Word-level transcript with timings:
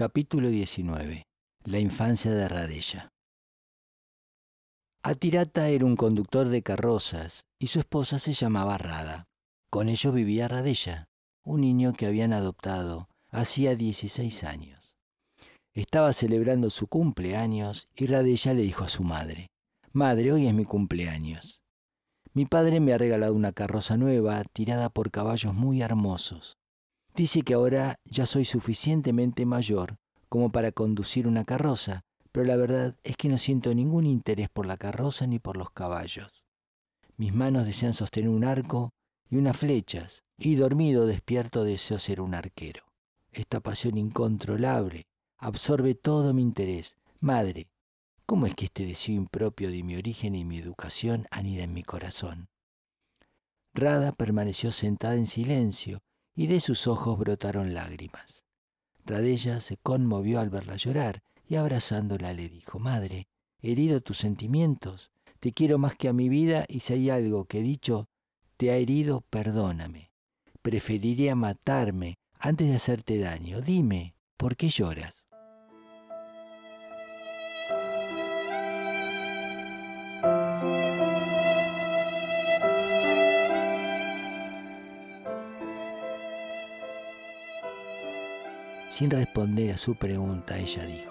Capítulo 0.00 0.48
19. 0.48 1.26
La 1.66 1.78
infancia 1.78 2.30
de 2.30 2.48
Radella. 2.48 3.10
Atirata 5.02 5.68
era 5.68 5.84
un 5.84 5.94
conductor 5.94 6.48
de 6.48 6.62
carrozas 6.62 7.42
y 7.60 7.66
su 7.66 7.80
esposa 7.80 8.18
se 8.18 8.32
llamaba 8.32 8.78
Rada. 8.78 9.26
Con 9.70 9.90
ellos 9.90 10.14
vivía 10.14 10.48
Radella, 10.48 11.04
un 11.44 11.60
niño 11.60 11.92
que 11.92 12.06
habían 12.06 12.32
adoptado 12.32 13.10
hacía 13.28 13.76
16 13.76 14.42
años. 14.44 14.94
Estaba 15.74 16.14
celebrando 16.14 16.70
su 16.70 16.86
cumpleaños 16.86 17.86
y 17.94 18.06
Radella 18.06 18.54
le 18.54 18.62
dijo 18.62 18.84
a 18.84 18.88
su 18.88 19.02
madre, 19.04 19.48
Madre, 19.92 20.32
hoy 20.32 20.46
es 20.46 20.54
mi 20.54 20.64
cumpleaños. 20.64 21.60
Mi 22.32 22.46
padre 22.46 22.80
me 22.80 22.94
ha 22.94 22.96
regalado 22.96 23.34
una 23.34 23.52
carroza 23.52 23.98
nueva 23.98 24.44
tirada 24.44 24.88
por 24.88 25.10
caballos 25.10 25.52
muy 25.52 25.82
hermosos. 25.82 26.56
Dice 27.14 27.42
que 27.42 27.54
ahora 27.54 27.96
ya 28.04 28.26
soy 28.26 28.44
suficientemente 28.44 29.44
mayor 29.44 29.98
como 30.28 30.52
para 30.52 30.72
conducir 30.72 31.26
una 31.26 31.44
carroza, 31.44 32.04
pero 32.32 32.46
la 32.46 32.56
verdad 32.56 32.96
es 33.02 33.16
que 33.16 33.28
no 33.28 33.36
siento 33.36 33.74
ningún 33.74 34.06
interés 34.06 34.48
por 34.48 34.66
la 34.66 34.76
carroza 34.76 35.26
ni 35.26 35.38
por 35.38 35.56
los 35.56 35.70
caballos. 35.70 36.44
Mis 37.16 37.34
manos 37.34 37.66
desean 37.66 37.94
sostener 37.94 38.30
un 38.30 38.44
arco 38.44 38.92
y 39.28 39.36
unas 39.36 39.56
flechas, 39.56 40.24
y 40.38 40.54
dormido 40.54 41.06
despierto 41.06 41.64
deseo 41.64 41.98
ser 41.98 42.20
un 42.20 42.34
arquero. 42.34 42.84
Esta 43.32 43.60
pasión 43.60 43.98
incontrolable 43.98 45.06
absorbe 45.36 45.94
todo 45.94 46.32
mi 46.32 46.42
interés. 46.42 46.96
Madre, 47.20 47.68
¿cómo 48.26 48.46
es 48.46 48.54
que 48.54 48.66
este 48.66 48.86
deseo 48.86 49.16
impropio 49.16 49.70
de 49.70 49.82
mi 49.82 49.96
origen 49.96 50.34
y 50.34 50.44
mi 50.44 50.58
educación 50.58 51.26
anida 51.30 51.64
en 51.64 51.72
mi 51.72 51.82
corazón? 51.82 52.48
Rada 53.74 54.12
permaneció 54.12 54.72
sentada 54.72 55.14
en 55.14 55.26
silencio, 55.26 56.02
y 56.40 56.46
de 56.46 56.60
sus 56.60 56.86
ojos 56.86 57.18
brotaron 57.18 57.74
lágrimas. 57.74 58.44
Radella 59.04 59.60
se 59.60 59.76
conmovió 59.76 60.40
al 60.40 60.48
verla 60.48 60.76
llorar 60.76 61.22
y 61.46 61.56
abrazándola 61.56 62.32
le 62.32 62.48
dijo, 62.48 62.78
Madre, 62.78 63.28
herido 63.60 64.00
tus 64.00 64.16
sentimientos, 64.16 65.10
te 65.38 65.52
quiero 65.52 65.76
más 65.76 65.96
que 65.96 66.08
a 66.08 66.14
mi 66.14 66.30
vida 66.30 66.64
y 66.66 66.80
si 66.80 66.94
hay 66.94 67.10
algo 67.10 67.44
que 67.44 67.58
he 67.58 67.62
dicho 67.62 68.08
te 68.56 68.70
ha 68.70 68.76
herido, 68.76 69.20
perdóname. 69.28 70.12
Preferiría 70.62 71.34
matarme 71.34 72.16
antes 72.38 72.68
de 72.68 72.76
hacerte 72.76 73.18
daño. 73.18 73.60
Dime, 73.60 74.14
¿por 74.38 74.56
qué 74.56 74.70
lloras? 74.70 75.19
Sin 89.00 89.10
responder 89.10 89.70
a 89.70 89.78
su 89.78 89.94
pregunta, 89.94 90.58
ella 90.58 90.84
dijo, 90.84 91.10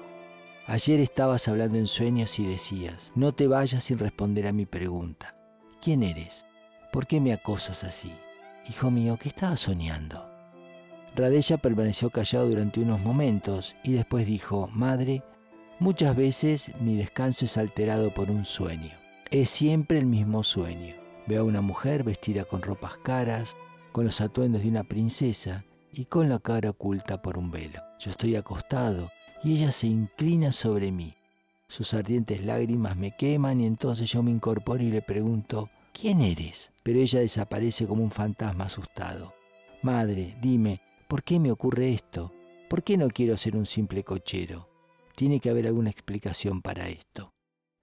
Ayer 0.68 1.00
estabas 1.00 1.48
hablando 1.48 1.80
en 1.80 1.88
sueños 1.88 2.38
y 2.38 2.46
decías, 2.46 3.12
no 3.16 3.32
te 3.32 3.48
vayas 3.48 3.84
sin 3.84 3.98
responder 3.98 4.46
a 4.46 4.54
mi 4.54 4.68
pregunta. 4.68 5.36
¿Quién 5.82 6.04
eres? 6.04 6.46
¿Por 6.94 7.08
qué 7.08 7.20
me 7.20 7.34
acosas 7.34 7.84
así? 7.84 8.14
Hijo 8.70 8.92
mío, 8.92 9.18
¿qué 9.20 9.30
estabas 9.30 9.62
soñando? 9.62 10.30
Radella 11.16 11.58
permaneció 11.58 12.12
callado 12.12 12.48
durante 12.48 12.80
unos 12.80 13.00
momentos 13.00 13.76
y 13.84 13.94
después 13.94 14.28
dijo, 14.28 14.68
Madre, 14.68 15.24
muchas 15.80 16.16
veces 16.16 16.72
mi 16.80 16.96
descanso 16.96 17.46
es 17.46 17.58
alterado 17.58 18.14
por 18.14 18.30
un 18.30 18.46
sueño. 18.46 18.92
Es 19.32 19.50
siempre 19.50 19.98
el 19.98 20.06
mismo 20.06 20.44
sueño. 20.44 20.94
Veo 21.26 21.42
a 21.42 21.46
una 21.46 21.62
mujer 21.62 22.04
vestida 22.04 22.46
con 22.46 22.62
ropas 22.62 22.98
caras, 22.98 23.58
con 23.92 24.06
los 24.06 24.22
atuendos 24.22 24.62
de 24.62 24.70
una 24.70 24.84
princesa, 24.84 25.66
y 25.92 26.06
con 26.06 26.30
la 26.30 26.40
cara 26.40 26.72
oculta 26.72 27.22
por 27.22 27.38
un 27.38 27.52
velo. 27.52 27.82
Yo 28.00 28.12
estoy 28.12 28.36
acostado 28.36 29.12
y 29.44 29.54
ella 29.54 29.72
se 29.72 29.88
inclina 29.88 30.52
sobre 30.52 30.92
mí. 30.92 31.16
Sus 31.68 31.94
ardientes 31.94 32.44
lágrimas 32.44 32.98
me 32.98 33.16
queman 33.16 33.62
y 33.62 33.66
entonces 33.66 34.12
yo 34.12 34.24
me 34.24 34.32
incorporo 34.32 34.84
y 34.84 34.92
le 34.92 35.02
pregunto, 35.02 35.70
¿quién 35.94 36.22
eres? 36.22 36.72
Pero 36.84 37.00
ella 37.00 37.20
desaparece 37.20 37.86
como 37.86 38.04
un 38.04 38.12
fantasma 38.12 38.66
asustado. 38.66 39.34
Madre, 39.82 40.36
dime, 40.42 40.82
¿por 41.08 41.24
qué 41.24 41.40
me 41.40 41.52
ocurre 41.52 41.94
esto? 41.94 42.34
¿Por 42.70 42.84
qué 42.84 42.98
no 42.98 43.08
quiero 43.10 43.38
ser 43.38 43.56
un 43.56 43.66
simple 43.66 44.04
cochero? 44.04 44.68
Tiene 45.16 45.40
que 45.40 45.50
haber 45.50 45.68
alguna 45.68 45.90
explicación 45.90 46.62
para 46.62 46.90
esto. 46.90 47.34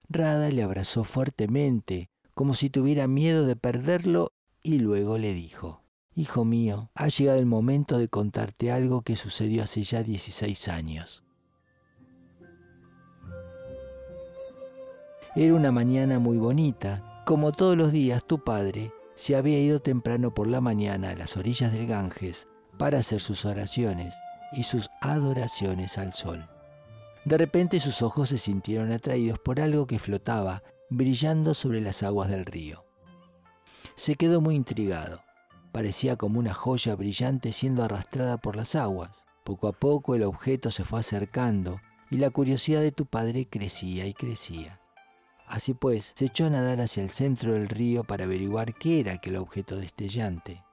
Rada 0.09 0.49
le 0.49 0.63
abrazó 0.63 1.03
fuertemente, 1.03 2.09
como 2.33 2.53
si 2.53 2.69
tuviera 2.69 3.07
miedo 3.07 3.45
de 3.45 3.55
perderlo, 3.55 4.31
y 4.63 4.79
luego 4.79 5.17
le 5.17 5.33
dijo, 5.33 5.81
Hijo 6.17 6.45
mío, 6.45 6.89
ha 6.95 7.09
llegado 7.09 7.37
el 7.37 7.45
momento 7.45 7.99
de 7.99 8.07
contarte 8.07 8.71
algo 8.71 9.03
que 9.03 9.15
sucedió 9.15 9.61
hace 9.61 9.83
ya 9.83 10.01
16 10.01 10.67
años. 10.67 11.23
Era 15.35 15.53
una 15.53 15.71
mañana 15.71 16.17
muy 16.17 16.39
bonita. 16.39 17.21
Como 17.23 17.51
todos 17.51 17.77
los 17.77 17.91
días, 17.91 18.25
tu 18.25 18.43
padre 18.43 18.91
se 19.13 19.35
había 19.35 19.59
ido 19.59 19.79
temprano 19.79 20.33
por 20.33 20.47
la 20.47 20.59
mañana 20.59 21.11
a 21.11 21.15
las 21.15 21.37
orillas 21.37 21.71
del 21.71 21.85
Ganges 21.85 22.47
para 22.79 22.97
hacer 22.97 23.21
sus 23.21 23.45
oraciones 23.45 24.15
y 24.53 24.63
sus 24.63 24.89
adoraciones 25.01 25.99
al 25.99 26.15
sol. 26.15 26.49
De 27.25 27.37
repente 27.37 27.79
sus 27.79 28.01
ojos 28.01 28.29
se 28.29 28.39
sintieron 28.39 28.91
atraídos 28.91 29.37
por 29.37 29.61
algo 29.61 29.85
que 29.85 29.99
flotaba, 29.99 30.63
brillando 30.89 31.53
sobre 31.53 31.79
las 31.79 32.01
aguas 32.01 32.31
del 32.31 32.47
río. 32.47 32.85
Se 33.95 34.15
quedó 34.15 34.41
muy 34.41 34.55
intrigado. 34.55 35.26
Parecía 35.77 36.15
como 36.15 36.39
una 36.39 36.55
joya 36.55 36.95
brillante 36.95 37.51
siendo 37.51 37.83
arrastrada 37.83 38.37
por 38.37 38.55
las 38.55 38.73
aguas. 38.73 39.25
Poco 39.43 39.67
a 39.67 39.73
poco 39.73 40.15
el 40.15 40.23
objeto 40.23 40.71
se 40.71 40.83
fue 40.83 41.01
acercando 41.01 41.79
y 42.09 42.17
la 42.17 42.31
curiosidad 42.31 42.81
de 42.81 42.91
tu 42.91 43.05
padre 43.05 43.45
crecía 43.47 44.07
y 44.07 44.15
crecía. 44.15 44.81
Así 45.45 45.75
pues, 45.75 46.13
se 46.15 46.25
echó 46.25 46.47
a 46.47 46.49
nadar 46.49 46.81
hacia 46.81 47.03
el 47.03 47.11
centro 47.11 47.53
del 47.53 47.69
río 47.69 48.03
para 48.03 48.23
averiguar 48.23 48.73
qué 48.73 49.01
era 49.01 49.13
aquel 49.13 49.35
objeto 49.35 49.75
destellante, 49.75 50.63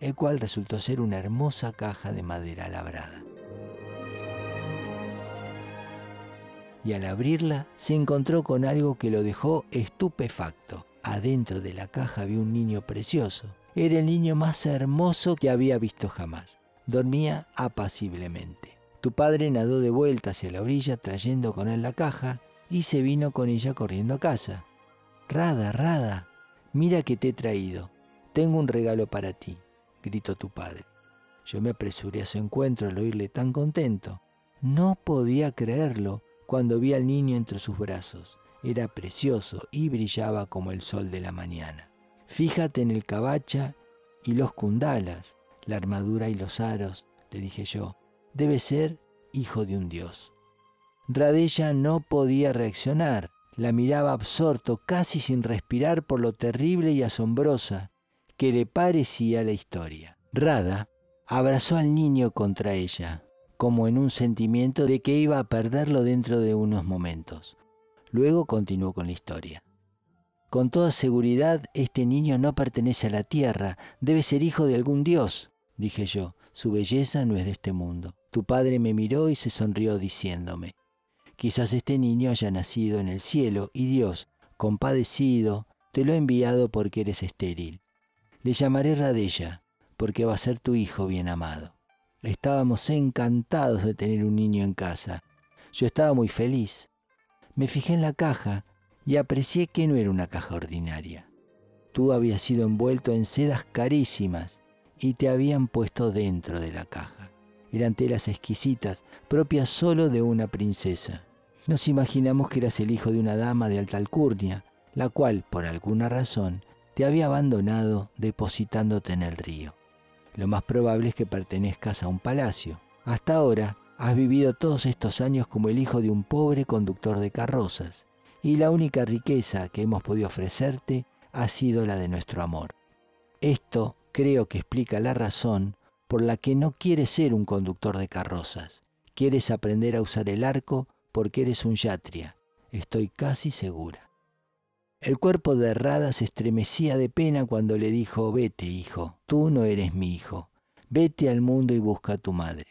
el 0.00 0.16
cual 0.16 0.40
resultó 0.40 0.80
ser 0.80 1.00
una 1.00 1.18
hermosa 1.18 1.70
caja 1.70 2.10
de 2.10 2.24
madera 2.24 2.68
labrada. 2.68 3.22
Y 6.84 6.94
al 6.94 7.04
abrirla 7.06 7.68
se 7.76 7.94
encontró 7.94 8.42
con 8.42 8.64
algo 8.64 8.96
que 8.96 9.12
lo 9.12 9.22
dejó 9.22 9.66
estupefacto. 9.70 10.84
Adentro 11.04 11.60
de 11.60 11.74
la 11.74 11.86
caja 11.86 12.22
había 12.22 12.40
un 12.40 12.52
niño 12.52 12.80
precioso, 12.80 13.46
era 13.74 13.98
el 13.98 14.06
niño 14.06 14.34
más 14.34 14.66
hermoso 14.66 15.36
que 15.36 15.50
había 15.50 15.78
visto 15.78 16.08
jamás. 16.08 16.58
Dormía 16.86 17.46
apaciblemente. 17.54 18.78
Tu 19.00 19.12
padre 19.12 19.50
nadó 19.50 19.80
de 19.80 19.90
vuelta 19.90 20.30
hacia 20.30 20.50
la 20.50 20.62
orilla 20.62 20.96
trayendo 20.96 21.52
con 21.52 21.68
él 21.68 21.82
la 21.82 21.92
caja 21.92 22.40
y 22.70 22.82
se 22.82 23.02
vino 23.02 23.30
con 23.30 23.48
ella 23.48 23.74
corriendo 23.74 24.14
a 24.14 24.18
casa. 24.18 24.64
Rada, 25.28 25.72
Rada, 25.72 26.28
mira 26.72 27.02
que 27.02 27.16
te 27.16 27.28
he 27.28 27.32
traído. 27.32 27.90
Tengo 28.32 28.58
un 28.58 28.68
regalo 28.68 29.06
para 29.06 29.32
ti, 29.32 29.58
gritó 30.02 30.34
tu 30.34 30.50
padre. 30.50 30.84
Yo 31.44 31.60
me 31.60 31.70
apresuré 31.70 32.22
a 32.22 32.26
su 32.26 32.38
encuentro 32.38 32.88
al 32.88 32.98
oírle 32.98 33.28
tan 33.28 33.52
contento. 33.52 34.20
No 34.60 34.98
podía 35.02 35.52
creerlo 35.52 36.22
cuando 36.46 36.80
vi 36.80 36.94
al 36.94 37.06
niño 37.06 37.36
entre 37.36 37.58
sus 37.58 37.78
brazos. 37.78 38.38
Era 38.62 38.88
precioso 38.88 39.62
y 39.70 39.88
brillaba 39.88 40.46
como 40.46 40.72
el 40.72 40.80
sol 40.80 41.10
de 41.10 41.20
la 41.20 41.32
mañana. 41.32 41.90
Fíjate 42.28 42.82
en 42.82 42.90
el 42.90 43.04
cabacha 43.04 43.74
y 44.22 44.34
los 44.34 44.52
kundalas, 44.52 45.36
la 45.64 45.76
armadura 45.76 46.28
y 46.28 46.34
los 46.34 46.60
aros, 46.60 47.06
le 47.30 47.40
dije 47.40 47.64
yo. 47.64 47.96
Debe 48.34 48.60
ser 48.60 49.00
hijo 49.32 49.64
de 49.64 49.76
un 49.76 49.88
dios. 49.88 50.32
Radella 51.08 51.72
no 51.72 52.00
podía 52.00 52.52
reaccionar. 52.52 53.30
La 53.56 53.72
miraba 53.72 54.12
absorto, 54.12 54.80
casi 54.86 55.18
sin 55.18 55.42
respirar 55.42 56.06
por 56.06 56.20
lo 56.20 56.32
terrible 56.32 56.92
y 56.92 57.02
asombrosa 57.02 57.90
que 58.36 58.52
le 58.52 58.66
parecía 58.66 59.42
la 59.42 59.50
historia. 59.50 60.18
Rada 60.32 60.88
abrazó 61.26 61.76
al 61.76 61.92
niño 61.94 62.30
contra 62.30 62.74
ella, 62.74 63.24
como 63.56 63.88
en 63.88 63.98
un 63.98 64.10
sentimiento 64.10 64.86
de 64.86 65.02
que 65.02 65.18
iba 65.18 65.40
a 65.40 65.48
perderlo 65.48 66.04
dentro 66.04 66.38
de 66.38 66.54
unos 66.54 66.84
momentos. 66.84 67.56
Luego 68.10 68.46
continuó 68.46 68.92
con 68.92 69.06
la 69.06 69.12
historia. 69.12 69.64
Con 70.50 70.70
toda 70.70 70.92
seguridad, 70.92 71.64
este 71.74 72.06
niño 72.06 72.38
no 72.38 72.54
pertenece 72.54 73.08
a 73.08 73.10
la 73.10 73.22
tierra, 73.22 73.76
debe 74.00 74.22
ser 74.22 74.42
hijo 74.42 74.66
de 74.66 74.74
algún 74.74 75.04
dios, 75.04 75.50
dije 75.76 76.06
yo. 76.06 76.34
Su 76.58 76.72
belleza 76.72 77.24
no 77.24 77.36
es 77.36 77.44
de 77.44 77.52
este 77.52 77.72
mundo. 77.72 78.16
Tu 78.32 78.42
padre 78.42 78.80
me 78.80 78.92
miró 78.92 79.28
y 79.28 79.36
se 79.36 79.48
sonrió 79.48 79.96
diciéndome, 79.96 80.74
quizás 81.36 81.72
este 81.72 81.98
niño 81.98 82.30
haya 82.30 82.50
nacido 82.50 82.98
en 82.98 83.06
el 83.06 83.20
cielo 83.20 83.70
y 83.72 83.86
Dios, 83.86 84.26
compadecido, 84.56 85.68
te 85.92 86.04
lo 86.04 86.12
ha 86.12 86.16
enviado 86.16 86.68
porque 86.68 87.02
eres 87.02 87.22
estéril. 87.22 87.80
Le 88.42 88.54
llamaré 88.54 88.96
Radella, 88.96 89.62
porque 89.96 90.24
va 90.24 90.34
a 90.34 90.38
ser 90.38 90.58
tu 90.58 90.74
hijo 90.74 91.06
bien 91.06 91.28
amado. 91.28 91.76
Estábamos 92.22 92.90
encantados 92.90 93.84
de 93.84 93.94
tener 93.94 94.24
un 94.24 94.34
niño 94.34 94.64
en 94.64 94.74
casa. 94.74 95.22
Yo 95.72 95.86
estaba 95.86 96.12
muy 96.12 96.26
feliz. 96.26 96.88
Me 97.54 97.68
fijé 97.68 97.94
en 97.94 98.02
la 98.02 98.14
caja 98.14 98.64
y 99.08 99.16
aprecié 99.16 99.68
que 99.68 99.86
no 99.86 99.96
era 99.96 100.10
una 100.10 100.26
caja 100.26 100.54
ordinaria. 100.54 101.30
Tú 101.92 102.12
habías 102.12 102.42
sido 102.42 102.66
envuelto 102.66 103.12
en 103.12 103.24
sedas 103.24 103.64
carísimas 103.72 104.60
y 104.98 105.14
te 105.14 105.30
habían 105.30 105.66
puesto 105.66 106.12
dentro 106.12 106.60
de 106.60 106.70
la 106.72 106.84
caja. 106.84 107.30
Eran 107.72 107.94
telas 107.94 108.28
exquisitas, 108.28 109.02
propias 109.26 109.70
solo 109.70 110.10
de 110.10 110.20
una 110.20 110.46
princesa. 110.46 111.24
Nos 111.66 111.88
imaginamos 111.88 112.50
que 112.50 112.58
eras 112.58 112.80
el 112.80 112.90
hijo 112.90 113.10
de 113.10 113.18
una 113.18 113.34
dama 113.34 113.70
de 113.70 113.78
alta 113.78 113.96
alcurnia, 113.96 114.62
la 114.94 115.08
cual, 115.08 115.42
por 115.48 115.64
alguna 115.64 116.10
razón, 116.10 116.62
te 116.92 117.06
había 117.06 117.26
abandonado 117.26 118.10
depositándote 118.18 119.14
en 119.14 119.22
el 119.22 119.38
río. 119.38 119.74
Lo 120.34 120.48
más 120.48 120.64
probable 120.64 121.08
es 121.08 121.14
que 121.14 121.24
pertenezcas 121.24 122.02
a 122.02 122.08
un 122.08 122.18
palacio. 122.18 122.78
Hasta 123.06 123.36
ahora 123.36 123.78
has 123.96 124.14
vivido 124.14 124.52
todos 124.52 124.84
estos 124.84 125.22
años 125.22 125.46
como 125.46 125.70
el 125.70 125.78
hijo 125.78 126.02
de 126.02 126.10
un 126.10 126.24
pobre 126.24 126.66
conductor 126.66 127.20
de 127.20 127.30
carrozas, 127.30 128.04
y 128.42 128.56
la 128.56 128.70
única 128.70 129.04
riqueza 129.04 129.68
que 129.68 129.82
hemos 129.82 130.02
podido 130.02 130.26
ofrecerte 130.26 131.06
ha 131.32 131.48
sido 131.48 131.86
la 131.86 131.96
de 131.96 132.08
nuestro 132.08 132.42
amor. 132.42 132.74
Esto 133.40 133.96
creo 134.12 134.46
que 134.46 134.58
explica 134.58 135.00
la 135.00 135.14
razón 135.14 135.76
por 136.08 136.22
la 136.22 136.36
que 136.36 136.54
no 136.54 136.72
quieres 136.72 137.10
ser 137.10 137.34
un 137.34 137.44
conductor 137.44 137.98
de 137.98 138.08
carrozas. 138.08 138.82
Quieres 139.14 139.50
aprender 139.50 139.96
a 139.96 140.02
usar 140.02 140.28
el 140.28 140.44
arco 140.44 140.88
porque 141.12 141.42
eres 141.42 141.64
un 141.64 141.74
yatria. 141.74 142.36
Estoy 142.70 143.08
casi 143.08 143.50
segura. 143.50 144.10
El 145.00 145.18
cuerpo 145.18 145.54
de 145.54 145.74
Rada 145.74 146.12
se 146.12 146.24
estremecía 146.24 146.96
de 146.96 147.08
pena 147.08 147.44
cuando 147.44 147.78
le 147.78 147.90
dijo, 147.90 148.32
vete, 148.32 148.66
hijo, 148.66 149.18
tú 149.26 149.50
no 149.50 149.64
eres 149.64 149.94
mi 149.94 150.14
hijo. 150.14 150.50
Vete 150.90 151.28
al 151.28 151.40
mundo 151.40 151.74
y 151.74 151.78
busca 151.78 152.14
a 152.14 152.18
tu 152.18 152.32
madre. 152.32 152.66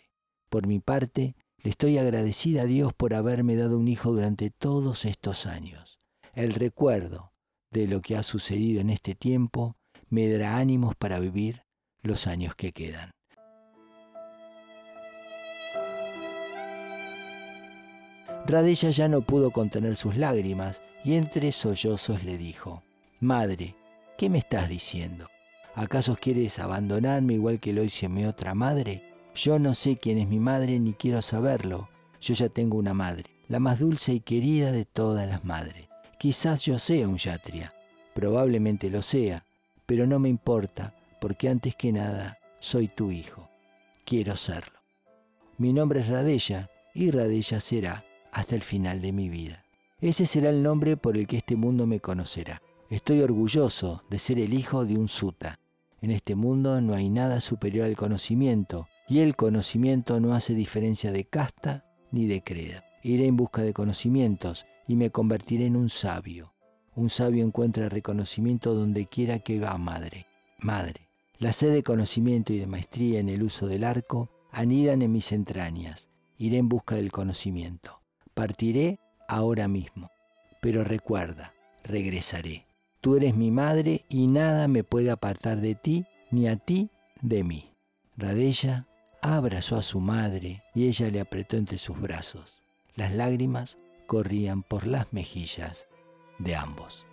Por 0.49 0.67
mi 0.67 0.79
parte, 0.79 1.35
estoy 1.69 1.97
agradecida 1.97 2.61
a 2.61 2.65
Dios 2.65 2.93
por 2.93 3.13
haberme 3.13 3.55
dado 3.55 3.77
un 3.77 3.87
hijo 3.87 4.11
durante 4.11 4.49
todos 4.49 5.05
estos 5.05 5.45
años. 5.45 5.99
El 6.33 6.53
recuerdo 6.53 7.33
de 7.71 7.87
lo 7.87 8.01
que 8.01 8.15
ha 8.15 8.23
sucedido 8.23 8.79
en 8.79 8.89
este 8.89 9.15
tiempo 9.15 9.75
me 10.09 10.29
dará 10.29 10.57
ánimos 10.57 10.95
para 10.95 11.19
vivir 11.19 11.63
los 12.01 12.25
años 12.25 12.55
que 12.55 12.71
quedan. 12.71 13.11
Radella 18.45 18.91
ya 18.91 19.09
no 19.09 19.21
pudo 19.21 19.51
contener 19.51 19.97
sus 19.97 20.15
lágrimas 20.15 20.81
y 21.03 21.15
entre 21.15 21.51
sollozos 21.51 22.23
le 22.23 22.37
dijo, 22.37 22.81
Madre, 23.19 23.75
¿qué 24.17 24.29
me 24.29 24.37
estás 24.37 24.69
diciendo? 24.69 25.27
¿Acaso 25.75 26.15
quieres 26.15 26.59
abandonarme 26.59 27.33
igual 27.33 27.59
que 27.59 27.73
lo 27.73 27.83
hice 27.83 28.07
mi 28.07 28.25
otra 28.25 28.55
madre? 28.55 29.06
Yo 29.37 29.59
no 29.59 29.75
sé 29.75 29.97
quién 29.97 30.17
es 30.17 30.27
mi 30.27 30.39
madre 30.39 30.79
ni 30.79 30.93
quiero 30.93 31.21
saberlo. 31.21 31.89
Yo 32.19 32.33
ya 32.33 32.49
tengo 32.49 32.75
una 32.75 32.95
madre, 32.95 33.25
la 33.47 33.59
más 33.59 33.77
dulce 33.77 34.11
y 34.11 34.19
querida 34.19 34.71
de 34.71 34.83
todas 34.83 35.29
las 35.29 35.45
madres. 35.45 35.87
Quizás 36.17 36.65
yo 36.65 36.79
sea 36.79 37.07
un 37.07 37.17
yatria, 37.17 37.71
probablemente 38.15 38.89
lo 38.89 39.03
sea, 39.03 39.45
pero 39.85 40.07
no 40.07 40.17
me 40.17 40.27
importa, 40.27 40.95
porque 41.21 41.49
antes 41.49 41.75
que 41.75 41.91
nada 41.91 42.39
soy 42.59 42.87
tu 42.87 43.11
hijo. 43.11 43.47
Quiero 44.05 44.35
serlo. 44.37 44.79
Mi 45.59 45.71
nombre 45.71 45.99
es 45.99 46.07
Radella 46.07 46.71
y 46.95 47.11
Radella 47.11 47.59
será 47.59 48.05
hasta 48.31 48.55
el 48.55 48.63
final 48.63 49.01
de 49.01 49.11
mi 49.11 49.29
vida. 49.29 49.63
Ese 50.01 50.25
será 50.25 50.49
el 50.49 50.63
nombre 50.63 50.97
por 50.97 51.15
el 51.15 51.27
que 51.27 51.37
este 51.37 51.55
mundo 51.55 51.85
me 51.85 51.99
conocerá. 51.99 52.59
Estoy 52.89 53.21
orgulloso 53.21 54.03
de 54.09 54.17
ser 54.17 54.39
el 54.39 54.55
hijo 54.55 54.83
de 54.83 54.97
un 54.97 55.07
suta. 55.07 55.59
En 56.01 56.09
este 56.09 56.33
mundo 56.33 56.81
no 56.81 56.95
hay 56.95 57.11
nada 57.11 57.39
superior 57.39 57.85
al 57.85 57.95
conocimiento, 57.95 58.87
y 59.07 59.19
el 59.19 59.35
conocimiento 59.35 60.19
no 60.19 60.33
hace 60.33 60.53
diferencia 60.53 61.11
de 61.11 61.25
casta 61.25 61.85
ni 62.11 62.27
de 62.27 62.43
credo. 62.43 62.81
Iré 63.03 63.25
en 63.25 63.37
busca 63.37 63.61
de 63.61 63.73
conocimientos 63.73 64.65
y 64.87 64.95
me 64.95 65.11
convertiré 65.11 65.65
en 65.65 65.75
un 65.75 65.89
sabio. 65.89 66.53
Un 66.95 67.09
sabio 67.09 67.45
encuentra 67.45 67.89
reconocimiento 67.89 68.73
donde 68.73 69.05
quiera 69.05 69.39
que 69.39 69.59
va, 69.59 69.77
madre. 69.77 70.25
Madre, 70.59 71.09
la 71.37 71.53
sed 71.53 71.71
de 71.71 71.83
conocimiento 71.83 72.53
y 72.53 72.57
de 72.57 72.67
maestría 72.67 73.19
en 73.19 73.29
el 73.29 73.43
uso 73.43 73.67
del 73.67 73.83
arco 73.83 74.29
anidan 74.51 75.01
en 75.01 75.11
mis 75.11 75.31
entrañas. 75.31 76.09
Iré 76.37 76.57
en 76.57 76.67
busca 76.67 76.95
del 76.95 77.11
conocimiento. 77.11 78.01
Partiré 78.33 78.99
ahora 79.27 79.67
mismo, 79.67 80.11
pero 80.61 80.83
recuerda, 80.83 81.53
regresaré. 81.83 82.65
Tú 83.01 83.15
eres 83.15 83.35
mi 83.35 83.51
madre 83.51 84.05
y 84.09 84.27
nada 84.27 84.67
me 84.67 84.83
puede 84.83 85.11
apartar 85.11 85.61
de 85.61 85.75
ti, 85.75 86.05
ni 86.31 86.47
a 86.47 86.57
ti 86.57 86.89
de 87.21 87.43
mí. 87.43 87.71
Radella 88.17 88.86
abrazó 89.21 89.77
a 89.77 89.81
su 89.81 89.99
madre 89.99 90.63
y 90.75 90.87
ella 90.87 91.09
le 91.09 91.19
apretó 91.19 91.57
entre 91.57 91.79
sus 91.79 91.99
brazos. 91.99 92.61
Las 92.95 93.11
lágrimas 93.11 93.77
corrían 94.05 94.61
por 94.61 94.85
las 94.85 95.11
mejillas 95.11 95.87
de 96.37 96.55
ambos. 96.55 97.06